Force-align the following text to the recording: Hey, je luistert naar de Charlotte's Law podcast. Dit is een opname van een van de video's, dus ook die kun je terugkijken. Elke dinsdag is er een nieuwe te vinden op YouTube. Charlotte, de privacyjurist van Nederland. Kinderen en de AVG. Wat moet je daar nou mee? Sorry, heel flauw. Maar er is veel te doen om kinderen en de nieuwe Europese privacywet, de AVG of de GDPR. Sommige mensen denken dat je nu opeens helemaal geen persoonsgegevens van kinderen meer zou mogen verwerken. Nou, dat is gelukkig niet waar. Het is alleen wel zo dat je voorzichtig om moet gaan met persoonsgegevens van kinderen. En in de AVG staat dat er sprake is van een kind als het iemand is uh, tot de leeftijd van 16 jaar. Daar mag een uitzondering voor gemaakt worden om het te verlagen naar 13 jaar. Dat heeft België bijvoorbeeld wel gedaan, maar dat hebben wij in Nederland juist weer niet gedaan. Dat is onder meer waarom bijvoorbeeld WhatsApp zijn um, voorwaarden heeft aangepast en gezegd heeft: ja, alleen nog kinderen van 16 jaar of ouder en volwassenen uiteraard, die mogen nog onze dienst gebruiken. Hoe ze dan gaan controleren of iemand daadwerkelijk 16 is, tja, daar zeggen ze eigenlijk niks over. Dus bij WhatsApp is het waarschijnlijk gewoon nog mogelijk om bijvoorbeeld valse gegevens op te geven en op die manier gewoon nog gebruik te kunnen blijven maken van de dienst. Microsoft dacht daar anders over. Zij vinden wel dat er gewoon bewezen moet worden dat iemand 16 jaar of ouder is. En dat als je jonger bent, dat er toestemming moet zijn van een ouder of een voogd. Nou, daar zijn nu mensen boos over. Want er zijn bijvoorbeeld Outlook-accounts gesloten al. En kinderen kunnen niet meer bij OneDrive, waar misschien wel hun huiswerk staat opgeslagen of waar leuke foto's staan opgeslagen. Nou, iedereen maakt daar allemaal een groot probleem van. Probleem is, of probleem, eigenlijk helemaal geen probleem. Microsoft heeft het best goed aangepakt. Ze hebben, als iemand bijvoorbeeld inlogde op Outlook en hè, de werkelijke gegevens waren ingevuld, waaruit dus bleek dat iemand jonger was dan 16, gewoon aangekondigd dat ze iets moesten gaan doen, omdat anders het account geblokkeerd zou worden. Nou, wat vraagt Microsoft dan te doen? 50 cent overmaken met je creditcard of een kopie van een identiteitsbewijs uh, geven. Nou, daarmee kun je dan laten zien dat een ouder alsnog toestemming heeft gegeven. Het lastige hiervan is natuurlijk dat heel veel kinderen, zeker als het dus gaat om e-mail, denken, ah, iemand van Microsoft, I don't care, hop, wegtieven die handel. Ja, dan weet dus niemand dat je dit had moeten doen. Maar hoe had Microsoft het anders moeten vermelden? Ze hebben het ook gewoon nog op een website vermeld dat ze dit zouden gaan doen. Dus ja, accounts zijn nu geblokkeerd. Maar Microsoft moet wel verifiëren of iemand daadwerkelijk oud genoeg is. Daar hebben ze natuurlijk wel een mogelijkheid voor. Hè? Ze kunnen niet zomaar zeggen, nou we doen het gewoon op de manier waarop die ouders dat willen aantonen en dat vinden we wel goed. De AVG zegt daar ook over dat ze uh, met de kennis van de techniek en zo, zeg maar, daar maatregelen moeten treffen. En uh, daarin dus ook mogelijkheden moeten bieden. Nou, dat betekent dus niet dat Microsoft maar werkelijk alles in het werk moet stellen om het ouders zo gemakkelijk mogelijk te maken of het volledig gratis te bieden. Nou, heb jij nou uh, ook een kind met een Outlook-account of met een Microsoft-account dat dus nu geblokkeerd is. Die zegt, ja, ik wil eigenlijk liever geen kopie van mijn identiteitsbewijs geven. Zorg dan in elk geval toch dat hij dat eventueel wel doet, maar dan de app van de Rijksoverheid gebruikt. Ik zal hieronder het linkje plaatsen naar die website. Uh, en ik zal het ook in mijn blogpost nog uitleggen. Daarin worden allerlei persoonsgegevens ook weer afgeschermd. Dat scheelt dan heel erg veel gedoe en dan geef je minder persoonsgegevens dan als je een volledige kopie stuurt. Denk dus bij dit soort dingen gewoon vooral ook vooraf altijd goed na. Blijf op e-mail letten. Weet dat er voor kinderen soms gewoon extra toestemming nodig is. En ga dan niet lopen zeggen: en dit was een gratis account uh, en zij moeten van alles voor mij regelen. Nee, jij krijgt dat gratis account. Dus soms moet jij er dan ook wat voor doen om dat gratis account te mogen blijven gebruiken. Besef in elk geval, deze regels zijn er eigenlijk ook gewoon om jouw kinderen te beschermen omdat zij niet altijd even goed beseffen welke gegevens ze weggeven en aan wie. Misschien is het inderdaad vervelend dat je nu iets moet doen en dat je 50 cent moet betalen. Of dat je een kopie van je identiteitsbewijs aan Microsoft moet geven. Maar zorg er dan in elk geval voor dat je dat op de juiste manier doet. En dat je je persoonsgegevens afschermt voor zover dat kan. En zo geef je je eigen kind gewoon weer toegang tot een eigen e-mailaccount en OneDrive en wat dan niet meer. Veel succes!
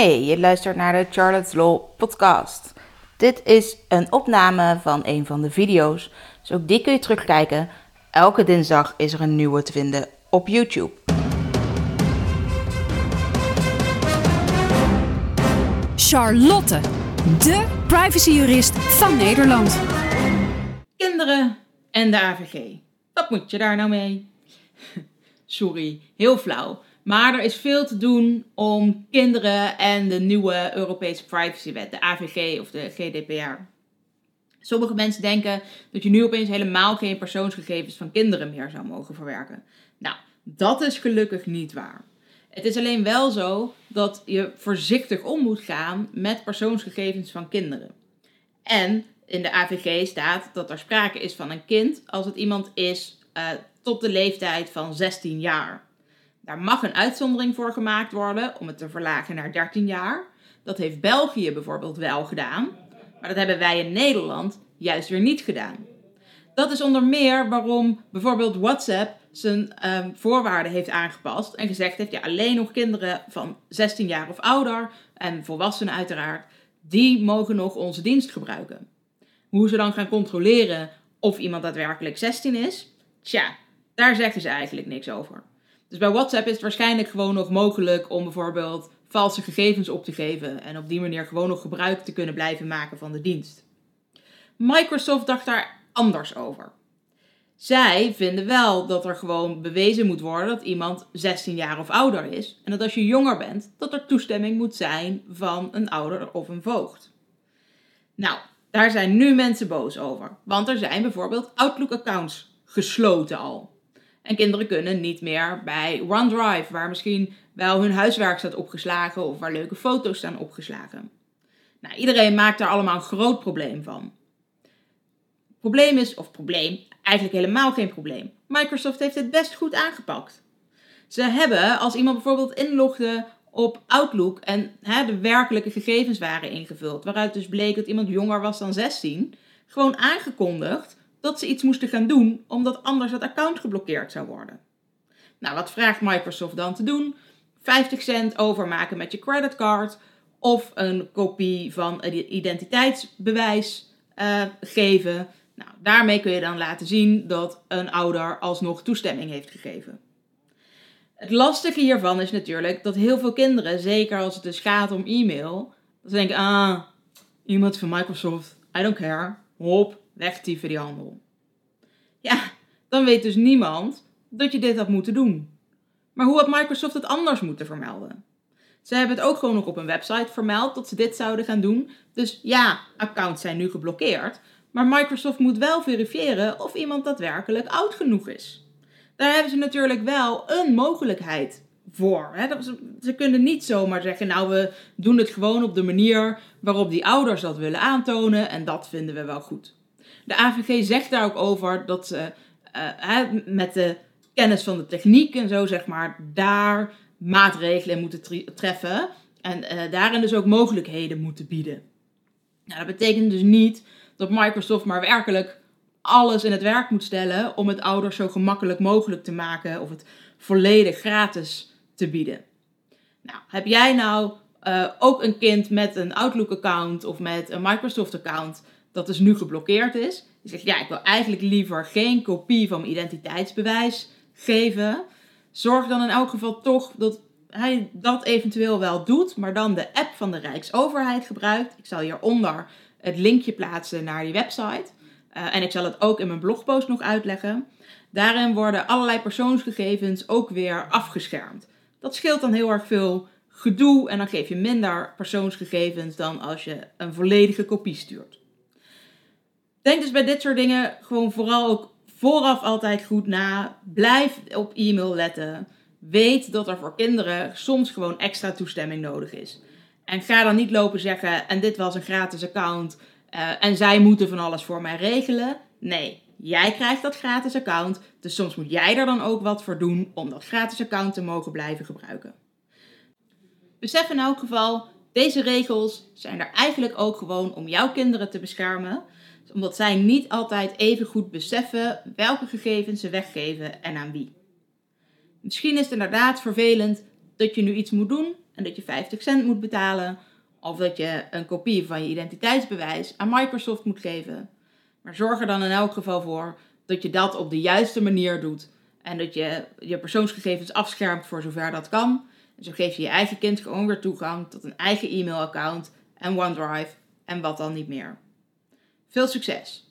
Hey, 0.00 0.24
je 0.24 0.38
luistert 0.38 0.76
naar 0.76 0.92
de 0.92 1.06
Charlotte's 1.10 1.52
Law 1.52 1.80
podcast. 1.96 2.72
Dit 3.16 3.42
is 3.44 3.76
een 3.88 4.12
opname 4.12 4.78
van 4.82 5.00
een 5.04 5.26
van 5.26 5.42
de 5.42 5.50
video's, 5.50 6.10
dus 6.40 6.52
ook 6.52 6.68
die 6.68 6.80
kun 6.80 6.92
je 6.92 6.98
terugkijken. 6.98 7.68
Elke 8.10 8.44
dinsdag 8.44 8.94
is 8.96 9.12
er 9.12 9.20
een 9.20 9.36
nieuwe 9.36 9.62
te 9.62 9.72
vinden 9.72 10.08
op 10.30 10.48
YouTube. 10.48 10.90
Charlotte, 15.96 16.80
de 17.38 17.66
privacyjurist 17.86 18.78
van 18.78 19.16
Nederland. 19.16 19.80
Kinderen 20.96 21.56
en 21.90 22.10
de 22.10 22.20
AVG. 22.20 22.60
Wat 23.12 23.30
moet 23.30 23.50
je 23.50 23.58
daar 23.58 23.76
nou 23.76 23.88
mee? 23.88 24.30
Sorry, 25.46 26.00
heel 26.16 26.38
flauw. 26.38 26.82
Maar 27.02 27.34
er 27.34 27.44
is 27.44 27.54
veel 27.54 27.86
te 27.86 27.96
doen 27.96 28.44
om 28.54 29.06
kinderen 29.10 29.78
en 29.78 30.08
de 30.08 30.20
nieuwe 30.20 30.70
Europese 30.74 31.24
privacywet, 31.24 31.90
de 31.90 32.00
AVG 32.00 32.60
of 32.60 32.70
de 32.70 32.90
GDPR. 32.90 33.62
Sommige 34.60 34.94
mensen 34.94 35.22
denken 35.22 35.62
dat 35.92 36.02
je 36.02 36.10
nu 36.10 36.24
opeens 36.24 36.48
helemaal 36.48 36.96
geen 36.96 37.18
persoonsgegevens 37.18 37.96
van 37.96 38.12
kinderen 38.12 38.50
meer 38.50 38.70
zou 38.70 38.86
mogen 38.86 39.14
verwerken. 39.14 39.62
Nou, 39.98 40.16
dat 40.42 40.80
is 40.80 40.98
gelukkig 40.98 41.46
niet 41.46 41.72
waar. 41.72 42.04
Het 42.50 42.64
is 42.64 42.76
alleen 42.76 43.02
wel 43.02 43.30
zo 43.30 43.74
dat 43.86 44.22
je 44.26 44.50
voorzichtig 44.54 45.22
om 45.22 45.40
moet 45.40 45.60
gaan 45.60 46.08
met 46.12 46.44
persoonsgegevens 46.44 47.30
van 47.30 47.48
kinderen. 47.48 47.90
En 48.62 49.04
in 49.26 49.42
de 49.42 49.52
AVG 49.52 50.06
staat 50.06 50.50
dat 50.52 50.70
er 50.70 50.78
sprake 50.78 51.18
is 51.18 51.34
van 51.34 51.50
een 51.50 51.64
kind 51.64 52.02
als 52.06 52.26
het 52.26 52.36
iemand 52.36 52.70
is 52.74 53.18
uh, 53.34 53.48
tot 53.82 54.00
de 54.00 54.08
leeftijd 54.08 54.70
van 54.70 54.94
16 54.94 55.40
jaar. 55.40 55.88
Daar 56.40 56.58
mag 56.58 56.82
een 56.82 56.94
uitzondering 56.94 57.54
voor 57.54 57.72
gemaakt 57.72 58.12
worden 58.12 58.54
om 58.60 58.66
het 58.66 58.78
te 58.78 58.88
verlagen 58.88 59.34
naar 59.34 59.52
13 59.52 59.86
jaar. 59.86 60.24
Dat 60.62 60.78
heeft 60.78 61.00
België 61.00 61.52
bijvoorbeeld 61.52 61.96
wel 61.96 62.24
gedaan, 62.24 62.68
maar 63.20 63.28
dat 63.28 63.38
hebben 63.38 63.58
wij 63.58 63.78
in 63.78 63.92
Nederland 63.92 64.60
juist 64.76 65.08
weer 65.08 65.20
niet 65.20 65.40
gedaan. 65.40 65.76
Dat 66.54 66.70
is 66.70 66.82
onder 66.82 67.04
meer 67.04 67.48
waarom 67.48 68.00
bijvoorbeeld 68.10 68.56
WhatsApp 68.56 69.18
zijn 69.30 69.88
um, 69.88 70.16
voorwaarden 70.16 70.72
heeft 70.72 70.90
aangepast 70.90 71.54
en 71.54 71.66
gezegd 71.66 71.96
heeft: 71.96 72.10
ja, 72.10 72.20
alleen 72.20 72.56
nog 72.56 72.70
kinderen 72.70 73.24
van 73.28 73.56
16 73.68 74.06
jaar 74.06 74.28
of 74.28 74.40
ouder 74.40 74.90
en 75.14 75.44
volwassenen 75.44 75.94
uiteraard, 75.94 76.46
die 76.80 77.24
mogen 77.24 77.56
nog 77.56 77.74
onze 77.74 78.02
dienst 78.02 78.30
gebruiken. 78.30 78.88
Hoe 79.48 79.68
ze 79.68 79.76
dan 79.76 79.92
gaan 79.92 80.08
controleren 80.08 80.90
of 81.18 81.38
iemand 81.38 81.62
daadwerkelijk 81.62 82.18
16 82.18 82.54
is, 82.54 82.92
tja, 83.22 83.56
daar 83.94 84.16
zeggen 84.16 84.40
ze 84.40 84.48
eigenlijk 84.48 84.86
niks 84.86 85.10
over. 85.10 85.42
Dus 85.90 85.98
bij 85.98 86.10
WhatsApp 86.10 86.46
is 86.46 86.52
het 86.52 86.62
waarschijnlijk 86.62 87.08
gewoon 87.08 87.34
nog 87.34 87.50
mogelijk 87.50 88.10
om 88.10 88.22
bijvoorbeeld 88.22 88.90
valse 89.08 89.42
gegevens 89.42 89.88
op 89.88 90.04
te 90.04 90.12
geven 90.12 90.62
en 90.62 90.76
op 90.76 90.88
die 90.88 91.00
manier 91.00 91.26
gewoon 91.26 91.48
nog 91.48 91.60
gebruik 91.60 92.04
te 92.04 92.12
kunnen 92.12 92.34
blijven 92.34 92.66
maken 92.66 92.98
van 92.98 93.12
de 93.12 93.20
dienst. 93.20 93.64
Microsoft 94.56 95.26
dacht 95.26 95.46
daar 95.46 95.80
anders 95.92 96.36
over. 96.36 96.72
Zij 97.56 98.14
vinden 98.14 98.46
wel 98.46 98.86
dat 98.86 99.04
er 99.04 99.16
gewoon 99.16 99.62
bewezen 99.62 100.06
moet 100.06 100.20
worden 100.20 100.48
dat 100.48 100.62
iemand 100.62 101.06
16 101.12 101.54
jaar 101.54 101.78
of 101.78 101.90
ouder 101.90 102.24
is. 102.24 102.60
En 102.64 102.70
dat 102.70 102.82
als 102.82 102.94
je 102.94 103.06
jonger 103.06 103.36
bent, 103.36 103.72
dat 103.78 103.92
er 103.92 104.06
toestemming 104.06 104.56
moet 104.56 104.74
zijn 104.74 105.22
van 105.30 105.68
een 105.72 105.88
ouder 105.88 106.32
of 106.32 106.48
een 106.48 106.62
voogd. 106.62 107.12
Nou, 108.14 108.38
daar 108.70 108.90
zijn 108.90 109.16
nu 109.16 109.34
mensen 109.34 109.68
boos 109.68 109.98
over. 109.98 110.36
Want 110.44 110.68
er 110.68 110.78
zijn 110.78 111.02
bijvoorbeeld 111.02 111.50
Outlook-accounts 111.54 112.54
gesloten 112.64 113.38
al. 113.38 113.79
En 114.22 114.36
kinderen 114.36 114.66
kunnen 114.66 115.00
niet 115.00 115.20
meer 115.20 115.62
bij 115.64 116.04
OneDrive, 116.08 116.72
waar 116.72 116.88
misschien 116.88 117.32
wel 117.52 117.80
hun 117.82 117.92
huiswerk 117.92 118.38
staat 118.38 118.54
opgeslagen 118.54 119.24
of 119.24 119.38
waar 119.38 119.52
leuke 119.52 119.74
foto's 119.74 120.18
staan 120.18 120.38
opgeslagen. 120.38 121.10
Nou, 121.80 121.94
iedereen 121.94 122.34
maakt 122.34 122.58
daar 122.58 122.68
allemaal 122.68 122.94
een 122.94 123.00
groot 123.00 123.40
probleem 123.40 123.82
van. 123.82 124.12
Probleem 125.60 125.98
is, 125.98 126.14
of 126.14 126.30
probleem, 126.30 126.78
eigenlijk 127.02 127.36
helemaal 127.36 127.72
geen 127.72 127.88
probleem. 127.88 128.32
Microsoft 128.46 128.98
heeft 128.98 129.14
het 129.14 129.30
best 129.30 129.54
goed 129.54 129.74
aangepakt. 129.74 130.42
Ze 131.08 131.22
hebben, 131.22 131.78
als 131.78 131.94
iemand 131.94 132.22
bijvoorbeeld 132.22 132.58
inlogde 132.58 133.26
op 133.50 133.82
Outlook 133.86 134.38
en 134.38 134.76
hè, 134.82 135.04
de 135.04 135.18
werkelijke 135.18 135.70
gegevens 135.70 136.18
waren 136.18 136.50
ingevuld, 136.50 137.04
waaruit 137.04 137.34
dus 137.34 137.48
bleek 137.48 137.76
dat 137.76 137.86
iemand 137.86 138.08
jonger 138.08 138.40
was 138.40 138.58
dan 138.58 138.72
16, 138.72 139.34
gewoon 139.66 139.98
aangekondigd 139.98 140.96
dat 141.20 141.38
ze 141.38 141.46
iets 141.46 141.62
moesten 141.62 141.88
gaan 141.88 142.06
doen, 142.06 142.44
omdat 142.46 142.82
anders 142.82 143.12
het 143.12 143.22
account 143.22 143.60
geblokkeerd 143.60 144.12
zou 144.12 144.26
worden. 144.26 144.60
Nou, 145.38 145.54
wat 145.54 145.70
vraagt 145.70 146.00
Microsoft 146.00 146.56
dan 146.56 146.74
te 146.74 146.82
doen? 146.82 147.14
50 147.62 148.02
cent 148.02 148.38
overmaken 148.38 148.96
met 148.96 149.12
je 149.12 149.18
creditcard 149.18 149.98
of 150.38 150.70
een 150.74 151.08
kopie 151.12 151.72
van 151.72 151.98
een 152.04 152.36
identiteitsbewijs 152.36 153.88
uh, 154.16 154.42
geven. 154.60 155.28
Nou, 155.54 155.70
daarmee 155.82 156.20
kun 156.20 156.32
je 156.32 156.40
dan 156.40 156.58
laten 156.58 156.86
zien 156.86 157.26
dat 157.26 157.62
een 157.68 157.90
ouder 157.90 158.38
alsnog 158.38 158.82
toestemming 158.82 159.30
heeft 159.30 159.50
gegeven. 159.50 160.00
Het 161.14 161.30
lastige 161.30 161.80
hiervan 161.80 162.20
is 162.20 162.30
natuurlijk 162.30 162.82
dat 162.82 162.94
heel 162.94 163.18
veel 163.18 163.32
kinderen, 163.32 163.80
zeker 163.80 164.18
als 164.18 164.34
het 164.34 164.42
dus 164.42 164.60
gaat 164.60 164.90
om 164.90 165.06
e-mail, 165.06 165.74
denken, 166.02 166.36
ah, 166.36 166.80
iemand 167.44 167.78
van 167.78 167.88
Microsoft, 167.88 168.56
I 168.78 168.82
don't 168.82 168.96
care, 168.96 169.36
hop, 169.60 170.00
wegtieven 170.12 170.68
die 170.68 170.78
handel. 170.78 171.20
Ja, 172.20 172.42
dan 172.88 173.04
weet 173.04 173.22
dus 173.22 173.34
niemand 173.34 174.06
dat 174.28 174.52
je 174.52 174.58
dit 174.58 174.76
had 174.76 174.88
moeten 174.88 175.14
doen. 175.14 175.58
Maar 176.12 176.26
hoe 176.26 176.38
had 176.38 176.48
Microsoft 176.48 176.94
het 176.94 177.04
anders 177.04 177.40
moeten 177.40 177.66
vermelden? 177.66 178.24
Ze 178.82 178.94
hebben 178.94 179.16
het 179.16 179.24
ook 179.24 179.36
gewoon 179.36 179.54
nog 179.54 179.66
op 179.66 179.76
een 179.76 179.86
website 179.86 180.32
vermeld 180.32 180.74
dat 180.74 180.88
ze 180.88 180.94
dit 180.94 181.16
zouden 181.16 181.44
gaan 181.44 181.60
doen. 181.60 181.90
Dus 182.12 182.40
ja, 182.42 182.80
accounts 182.96 183.40
zijn 183.40 183.56
nu 183.56 183.70
geblokkeerd. 183.70 184.40
Maar 184.70 184.86
Microsoft 184.86 185.38
moet 185.38 185.58
wel 185.58 185.82
verifiëren 185.82 186.60
of 186.60 186.74
iemand 186.74 187.04
daadwerkelijk 187.04 187.66
oud 187.66 187.94
genoeg 187.94 188.28
is. 188.28 188.66
Daar 189.16 189.32
hebben 189.32 189.50
ze 189.50 189.56
natuurlijk 189.56 190.02
wel 190.02 190.50
een 190.50 190.74
mogelijkheid 190.74 191.64
voor. 191.92 192.30
Hè? 192.32 192.62
Ze 193.00 193.14
kunnen 193.14 193.42
niet 193.42 193.64
zomaar 193.64 194.02
zeggen, 194.02 194.26
nou 194.26 194.48
we 194.48 194.72
doen 194.94 195.18
het 195.18 195.30
gewoon 195.30 195.62
op 195.62 195.74
de 195.74 195.82
manier 195.82 196.38
waarop 196.60 196.90
die 196.90 197.06
ouders 197.06 197.40
dat 197.40 197.56
willen 197.56 197.80
aantonen 197.80 198.50
en 198.50 198.64
dat 198.64 198.88
vinden 198.88 199.14
we 199.14 199.24
wel 199.24 199.40
goed. 199.40 199.74
De 200.24 200.36
AVG 200.36 200.84
zegt 200.84 201.10
daar 201.10 201.24
ook 201.24 201.36
over 201.36 201.86
dat 201.86 202.06
ze 202.06 202.32
uh, 202.76 203.42
met 203.46 203.74
de 203.74 203.96
kennis 204.34 204.62
van 204.62 204.76
de 204.76 204.86
techniek 204.86 205.34
en 205.34 205.48
zo, 205.48 205.66
zeg 205.66 205.86
maar, 205.86 206.16
daar 206.34 206.92
maatregelen 207.16 208.00
moeten 208.00 208.20
treffen. 208.54 209.08
En 209.40 209.58
uh, 209.58 209.90
daarin 209.90 210.20
dus 210.20 210.34
ook 210.34 210.46
mogelijkheden 210.46 211.20
moeten 211.20 211.46
bieden. 211.46 211.82
Nou, 212.64 212.86
dat 212.86 212.96
betekent 212.96 213.30
dus 213.30 213.42
niet 213.42 213.82
dat 214.16 214.30
Microsoft 214.30 214.84
maar 214.84 215.00
werkelijk 215.00 215.60
alles 216.02 216.44
in 216.44 216.52
het 216.52 216.62
werk 216.62 216.90
moet 216.90 217.04
stellen 217.04 217.56
om 217.56 217.68
het 217.68 217.80
ouders 217.80 218.16
zo 218.16 218.28
gemakkelijk 218.28 218.78
mogelijk 218.78 219.24
te 219.24 219.32
maken 219.32 219.80
of 219.80 219.90
het 219.90 220.04
volledig 220.36 220.98
gratis 220.98 221.74
te 222.00 222.08
bieden. 222.08 222.44
Nou, 223.22 223.38
heb 223.48 223.66
jij 223.66 223.94
nou 223.94 224.32
uh, 224.62 224.86
ook 224.98 225.22
een 225.22 225.38
kind 225.38 225.70
met 225.70 225.96
een 225.96 226.14
Outlook-account 226.14 227.04
of 227.04 227.18
met 227.18 227.50
een 227.50 227.62
Microsoft-account 227.62 228.62
dat 228.92 229.06
dus 229.06 229.18
nu 229.18 229.36
geblokkeerd 229.36 229.94
is. 229.94 230.24
Die 230.42 230.50
zegt, 230.50 230.62
ja, 230.62 230.80
ik 230.80 230.88
wil 230.88 231.02
eigenlijk 231.02 231.42
liever 231.42 231.84
geen 231.84 232.22
kopie 232.22 232.68
van 232.68 232.80
mijn 232.80 232.92
identiteitsbewijs 232.92 234.08
geven. 234.34 235.04
Zorg 235.50 235.86
dan 235.86 236.02
in 236.02 236.08
elk 236.08 236.28
geval 236.28 236.60
toch 236.60 236.92
dat 236.96 237.20
hij 237.50 237.90
dat 237.92 238.24
eventueel 238.24 238.78
wel 238.78 239.04
doet, 239.04 239.36
maar 239.36 239.54
dan 239.54 239.74
de 239.74 239.94
app 239.94 240.10
van 240.14 240.30
de 240.30 240.38
Rijksoverheid 240.38 241.26
gebruikt. 241.26 241.74
Ik 241.78 241.86
zal 241.86 241.98
hieronder 241.98 242.66
het 243.00 243.18
linkje 243.18 243.52
plaatsen 243.52 244.04
naar 244.04 244.24
die 244.24 244.32
website. 244.32 244.86
Uh, 245.36 245.54
en 245.54 245.62
ik 245.62 245.70
zal 245.70 245.84
het 245.84 246.00
ook 246.00 246.20
in 246.20 246.26
mijn 246.26 246.38
blogpost 246.38 246.88
nog 246.88 247.00
uitleggen. 247.00 247.66
Daarin 248.10 248.54
worden 248.54 248.86
allerlei 248.86 249.20
persoonsgegevens 249.20 250.28
ook 250.28 250.50
weer 250.50 250.86
afgeschermd. 250.90 251.68
Dat 252.00 252.14
scheelt 252.14 252.40
dan 252.40 252.52
heel 252.52 252.70
erg 252.70 252.86
veel 252.86 253.28
gedoe 253.48 254.10
en 254.10 254.18
dan 254.18 254.28
geef 254.28 254.48
je 254.48 254.56
minder 254.56 255.14
persoonsgegevens 255.16 256.16
dan 256.16 256.40
als 256.40 256.64
je 256.64 256.78
een 256.96 257.14
volledige 257.14 257.64
kopie 257.64 257.94
stuurt. 257.94 258.38
Denk 259.82 260.00
dus 260.00 260.10
bij 260.10 260.24
dit 260.24 260.40
soort 260.40 260.56
dingen 260.56 260.96
gewoon 261.00 261.32
vooral 261.32 261.68
ook 261.68 261.92
vooraf 262.16 262.62
altijd 262.62 263.04
goed 263.04 263.26
na. 263.26 263.78
Blijf 263.94 264.40
op 264.54 264.72
e-mail 264.74 265.14
letten. 265.14 265.68
Weet 265.98 266.52
dat 266.52 266.68
er 266.68 266.78
voor 266.78 266.94
kinderen 266.96 267.56
soms 267.56 267.90
gewoon 267.90 268.18
extra 268.18 268.52
toestemming 268.52 269.02
nodig 269.02 269.32
is. 269.32 269.60
En 270.04 270.22
ga 270.22 270.44
dan 270.44 270.56
niet 270.56 270.70
lopen 270.70 271.00
zeggen: 271.00 271.48
en 271.48 271.60
dit 271.60 271.76
was 271.76 271.94
een 271.94 272.02
gratis 272.02 272.44
account 272.44 272.96
uh, 273.34 273.64
en 273.64 273.76
zij 273.76 274.00
moeten 274.00 274.28
van 274.28 274.38
alles 274.38 274.62
voor 274.62 274.80
mij 274.80 274.96
regelen. 274.96 275.56
Nee, 275.78 276.22
jij 276.42 276.72
krijgt 276.72 277.02
dat 277.02 277.16
gratis 277.16 277.54
account. 277.54 278.00
Dus 278.20 278.34
soms 278.34 278.54
moet 278.54 278.70
jij 278.70 278.96
er 278.96 279.06
dan 279.06 279.20
ook 279.20 279.42
wat 279.42 279.62
voor 279.62 279.78
doen 279.78 280.10
om 280.14 280.30
dat 280.30 280.44
gratis 280.44 280.80
account 280.80 281.14
te 281.14 281.22
mogen 281.22 281.52
blijven 281.52 281.84
gebruiken. 281.84 282.34
Besef 283.78 284.10
in 284.10 284.18
elk 284.18 284.38
geval, 284.38 284.88
deze 285.12 285.42
regels 285.42 286.10
zijn 286.14 286.40
er 286.40 286.50
eigenlijk 286.54 286.98
ook 286.98 287.16
gewoon 287.16 287.54
om 287.54 287.68
jouw 287.68 287.92
kinderen 287.92 288.30
te 288.30 288.38
beschermen 288.38 289.04
omdat 289.54 289.76
zij 289.76 289.94
niet 289.94 290.28
altijd 290.28 290.78
even 290.78 291.06
goed 291.06 291.30
beseffen 291.30 292.00
welke 292.16 292.46
gegevens 292.46 293.00
ze 293.00 293.10
weggeven 293.10 293.82
en 293.82 293.96
aan 293.96 294.12
wie. 294.12 294.32
Misschien 295.40 295.74
is 295.74 295.82
het 295.82 295.92
inderdaad 295.92 296.40
vervelend 296.40 297.04
dat 297.36 297.54
je 297.54 297.62
nu 297.62 297.72
iets 297.72 297.90
moet 297.90 298.08
doen 298.08 298.34
en 298.54 298.64
dat 298.64 298.76
je 298.76 298.82
50 298.82 299.22
cent 299.22 299.44
moet 299.44 299.60
betalen. 299.60 300.18
Of 300.60 300.76
dat 300.76 300.96
je 300.96 301.24
een 301.30 301.46
kopie 301.46 301.86
van 301.86 302.02
je 302.02 302.08
identiteitsbewijs 302.08 303.14
aan 303.16 303.28
Microsoft 303.28 303.84
moet 303.84 304.00
geven. 304.00 304.48
Maar 305.02 305.14
zorg 305.14 305.40
er 305.40 305.46
dan 305.46 305.62
in 305.62 305.70
elk 305.70 305.92
geval 305.92 306.22
voor 306.22 306.58
dat 306.86 307.02
je 307.02 307.10
dat 307.10 307.36
op 307.36 307.50
de 307.50 307.60
juiste 307.60 308.02
manier 308.02 308.40
doet. 308.40 308.68
En 309.02 309.18
dat 309.18 309.34
je 309.34 309.64
je 309.78 309.98
persoonsgegevens 309.98 310.72
afschermt 310.72 311.26
voor 311.26 311.42
zover 311.42 311.70
dat 311.70 311.88
kan. 311.88 312.24
En 312.56 312.64
zo 312.64 312.72
geef 312.72 312.96
je 312.96 313.02
je 313.02 313.08
eigen 313.08 313.38
kind 313.38 313.60
gewoon 313.60 313.86
weer 313.86 314.00
toegang 314.00 314.50
tot 314.50 314.64
een 314.64 314.76
eigen 314.76 315.10
e-mailaccount 315.10 315.92
en 316.14 316.38
OneDrive 316.38 316.94
en 317.24 317.40
wat 317.40 317.56
dan 317.56 317.72
niet 317.72 317.88
meer. 317.88 318.18
Veel 319.08 319.26
succes! 319.26 319.89